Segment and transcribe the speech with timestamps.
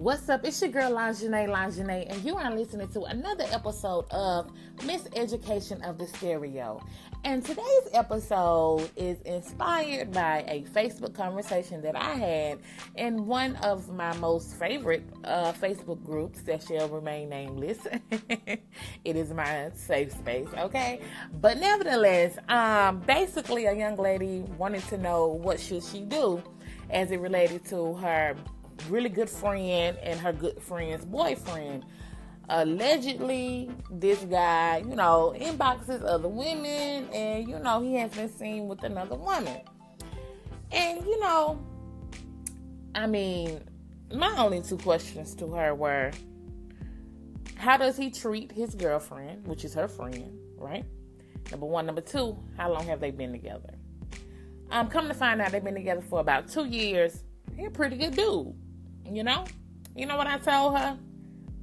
[0.00, 0.46] What's up?
[0.46, 5.98] It's your girl Lingerie Lingerie, and you are listening to another episode of Miseducation of
[5.98, 6.80] the Stereo.
[7.22, 12.60] And today's episode is inspired by a Facebook conversation that I had
[12.96, 17.86] in one of my most favorite uh, Facebook groups that shall remain nameless.
[18.30, 18.62] it
[19.04, 21.02] is my safe space, okay?
[21.42, 26.42] But nevertheless, um, basically, a young lady wanted to know what should she do
[26.88, 28.34] as it related to her
[28.90, 31.84] really good friend and her good friend's boyfriend.
[32.48, 38.66] Allegedly, this guy, you know, inboxes other women, and you know, he has been seen
[38.66, 39.60] with another woman.
[40.72, 41.64] And you know,
[42.94, 43.60] I mean,
[44.12, 46.10] my only two questions to her were
[47.56, 50.84] how does he treat his girlfriend, which is her friend, right?
[51.50, 51.86] Number one.
[51.86, 53.74] Number two, how long have they been together?
[54.70, 57.24] I'm um, coming to find out they've been together for about two years.
[57.56, 58.54] He's a pretty good dude.
[59.10, 59.44] You know?
[59.96, 60.96] You know what I told her?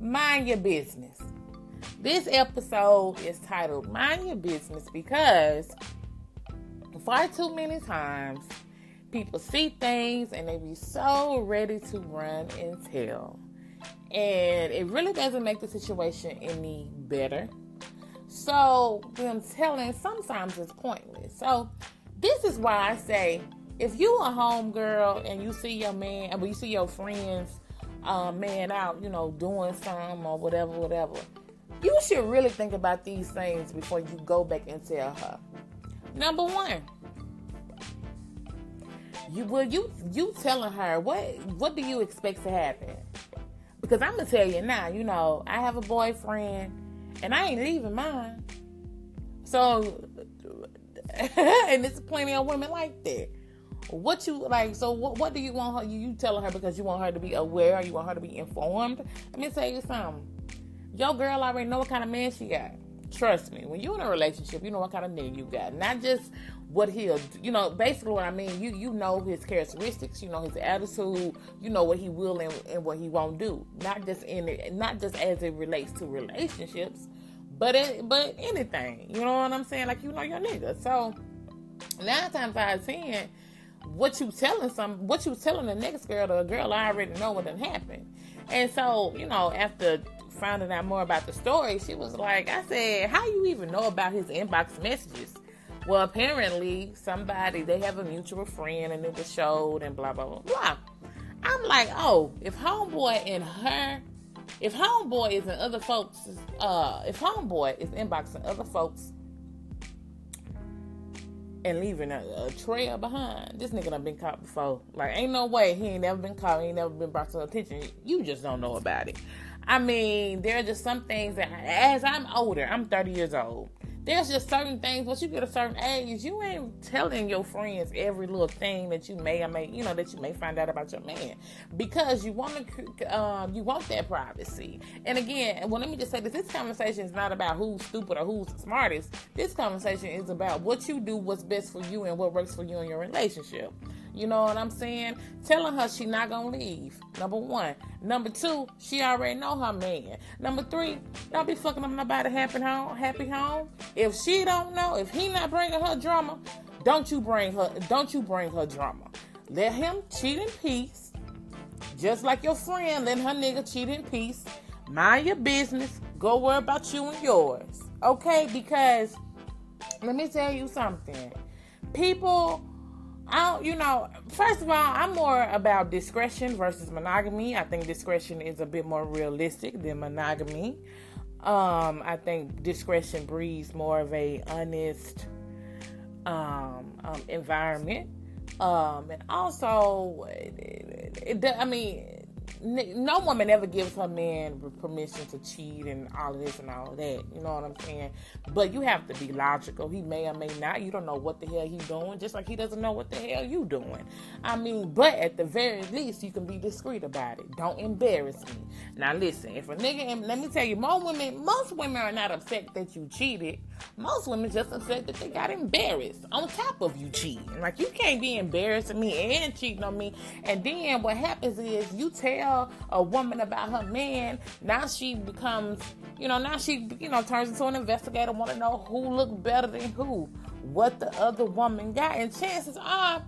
[0.02, 1.18] Mind your business.
[2.02, 5.74] This episode is titled Mind Your Business because
[7.06, 8.46] far too many times
[9.14, 13.40] people see things and they be so ready to run and tell.
[14.12, 17.48] And it really doesn't make the situation any better.
[18.28, 21.40] So them telling sometimes is pointless.
[21.40, 21.70] So
[22.20, 23.42] this is why I say
[23.80, 27.60] if you a home girl and you see your man, or you see your friends,
[28.04, 31.16] um, man out, you know, doing some or whatever, whatever,
[31.84, 35.40] you should really think about these things before you go back and tell her.
[36.16, 36.82] Number one,
[39.32, 41.20] you will you you telling her what
[41.58, 42.96] what do you expect to happen?
[43.82, 46.72] Because I'm gonna tell you now, you know, I have a boyfriend
[47.22, 48.44] and I ain't leaving mine.
[49.44, 50.04] So
[51.14, 53.30] and there's plenty of women like that.
[53.90, 54.76] What you like?
[54.76, 55.18] So what?
[55.18, 55.90] What do you want her?
[55.90, 57.82] You, you telling her because you want her to be aware?
[57.86, 59.00] you want her to be informed?
[59.32, 60.26] Let me tell you something.
[60.96, 62.72] Your girl already know what kind of man she got.
[63.12, 63.64] Trust me.
[63.66, 65.74] When you're in a relationship, you know what kind of nigga you got.
[65.74, 66.32] Not just
[66.70, 67.20] what he'll.
[67.42, 68.62] You know, basically what I mean.
[68.62, 70.22] You you know his characteristics.
[70.22, 71.36] You know his attitude.
[71.62, 73.66] You know what he will and, and what he won't do.
[73.84, 74.74] Not just in it.
[74.74, 77.08] Not just as it relates to relationships,
[77.58, 79.06] but it, but anything.
[79.10, 79.88] You know what I'm saying?
[79.88, 80.82] Like you know your nigga.
[80.82, 81.14] So
[82.04, 83.30] nine times out of ten
[83.86, 87.32] what you telling some what you telling the next girl the girl I already know
[87.32, 88.14] what done happened.
[88.50, 90.02] And so, you know, after
[90.40, 93.88] finding out more about the story, she was like, I said, How you even know
[93.88, 95.34] about his inbox messages?
[95.88, 100.26] Well, apparently somebody they have a mutual friend and it was showed and blah blah
[100.26, 100.78] blah blah.
[101.44, 104.02] I'm like, oh, if homeboy and her
[104.60, 106.18] if homeboy is in other folks
[106.60, 109.12] uh if homeboy is inboxing other folks
[111.68, 113.60] and leaving a, a, trail behind.
[113.60, 114.82] This nigga done been caught before.
[114.94, 116.62] Like, ain't no way he ain't never been caught.
[116.62, 117.84] He ain't never been brought to attention.
[118.06, 119.18] You just don't know about it.
[119.68, 123.70] I mean, there are just some things that, as I'm older, I'm 30 years old
[124.08, 127.92] there's just certain things once you get a certain age you ain't telling your friends
[127.94, 130.70] every little thing that you may or may you know that you may find out
[130.70, 131.36] about your man.
[131.76, 132.66] Because you want
[132.98, 134.80] to um, you want that privacy.
[135.06, 138.18] And again well let me just say this this conversation is not about who's stupid
[138.18, 139.14] or who's the smartest.
[139.36, 142.64] This conversation is about what you do what's best for you and what works for
[142.64, 143.74] you in your relationship
[144.18, 145.18] you know what I'm saying?
[145.46, 147.00] Telling her she not gonna leave.
[147.20, 147.76] Number one.
[148.02, 150.18] Number two, she already know her man.
[150.40, 150.98] Number three,
[151.32, 152.96] don't be fucking up nobody happy home.
[152.96, 153.70] Happy home.
[153.96, 156.40] If she don't know, if he not bringing her drama,
[156.84, 157.72] don't you bring her.
[157.90, 159.06] Don't you bring her drama.
[159.50, 161.12] Let him cheat in peace,
[161.98, 164.44] just like your friend letting her nigga cheat in peace.
[164.90, 166.02] Mind your business.
[166.18, 167.84] Go worry about you and yours.
[168.04, 168.48] Okay?
[168.52, 169.16] Because
[170.04, 171.32] let me tell you something.
[171.94, 172.64] People
[173.30, 177.58] I don't, you know, first of all, I'm more about discretion versus monogamy.
[177.58, 180.78] I think discretion is a bit more realistic than monogamy.
[181.44, 185.28] Um, I think discretion breeds more of a honest
[186.26, 188.10] um, um, environment.
[188.60, 192.17] Um, and also, it, it, I mean,
[192.62, 196.92] no woman ever gives her man permission to cheat and all of this and all
[196.92, 197.24] of that.
[197.34, 198.12] You know what I'm saying?
[198.54, 199.88] But you have to be logical.
[199.90, 200.82] He may or may not.
[200.82, 203.18] You don't know what the hell he's doing, just like he doesn't know what the
[203.18, 204.04] hell you doing.
[204.44, 207.56] I mean, but at the very least, you can be discreet about it.
[207.58, 208.54] Don't embarrass me.
[208.96, 212.12] Now listen, if a nigga, and let me tell you, most women, most women are
[212.12, 213.60] not upset that you cheated.
[213.96, 217.62] Most women just upset that they got embarrassed on top of you cheating.
[217.62, 220.14] Like you can't be embarrassing me and cheating on me.
[220.44, 225.16] And then what happens is you tell tell a woman about her man, now she
[225.16, 225.80] becomes,
[226.20, 229.44] you know, now she, you know, turns into an investigator, want to know who looked
[229.44, 230.30] better than who,
[230.62, 232.16] what the other woman got.
[232.16, 233.24] And chances are,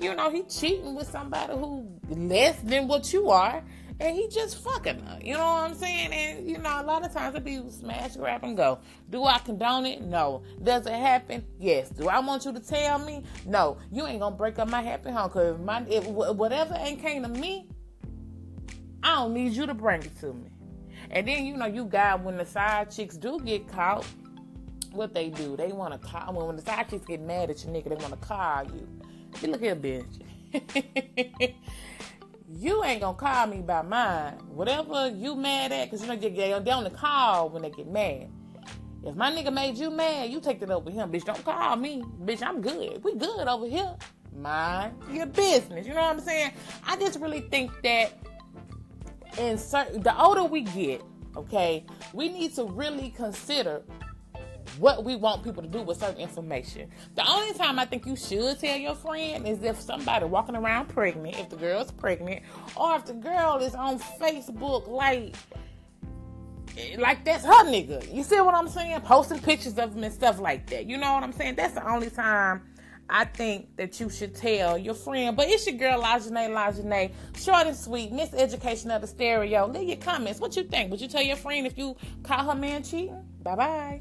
[0.00, 3.62] you know, he cheating with somebody who less than what you are.
[4.00, 5.18] and he just fucking her.
[5.22, 6.12] You know what I'm saying?
[6.12, 8.78] And you know, a lot of times it be smash, grab, and go.
[9.10, 10.02] Do I condone it?
[10.02, 10.42] No.
[10.62, 11.44] Does it happen?
[11.58, 11.90] Yes.
[11.90, 13.24] Do I want you to tell me?
[13.44, 13.78] No.
[13.90, 17.28] You ain't gonna break up my happy home because my if, whatever ain't came to
[17.28, 17.68] me,
[19.02, 20.50] I don't need you to bring it to me.
[21.10, 24.04] And then you know, you got when the side chicks do get caught,
[24.92, 25.56] what they do?
[25.56, 26.32] They want to call.
[26.34, 28.88] When, the side chicks get mad at your nigga, they want to call you.
[29.42, 30.22] You look here, bitch.
[32.48, 34.34] you ain't gonna call me by mine.
[34.48, 38.28] Whatever you mad at, cause you know they, they only call when they get mad.
[39.04, 41.24] If my nigga made you mad, you take it over him, bitch.
[41.24, 42.42] Don't call me, bitch.
[42.42, 43.02] I'm good.
[43.04, 43.94] We good over here.
[44.34, 45.86] Mind your business.
[45.86, 46.52] You know what I'm saying?
[46.86, 48.12] I just really think that
[49.38, 51.02] in certain, the older we get,
[51.36, 53.82] okay, we need to really consider
[54.78, 56.90] what we want people to do with certain information.
[57.14, 60.88] The only time I think you should tell your friend is if somebody walking around
[60.88, 62.42] pregnant, if the girl's pregnant,
[62.76, 65.34] or if the girl is on Facebook like
[66.96, 68.14] like that's her nigga.
[68.14, 69.00] You see what I'm saying?
[69.00, 70.86] Posting pictures of him and stuff like that.
[70.86, 71.56] You know what I'm saying?
[71.56, 72.62] That's the only time
[73.10, 75.36] I think that you should tell your friend.
[75.36, 77.12] But it's your girl Lajane Lajane.
[77.36, 79.66] Short and sweet, miseducation of the stereo.
[79.66, 80.40] Leave your comments.
[80.40, 80.90] What you think?
[80.90, 83.22] Would you tell your friend if you caught her man cheating?
[83.42, 84.00] Bye bye.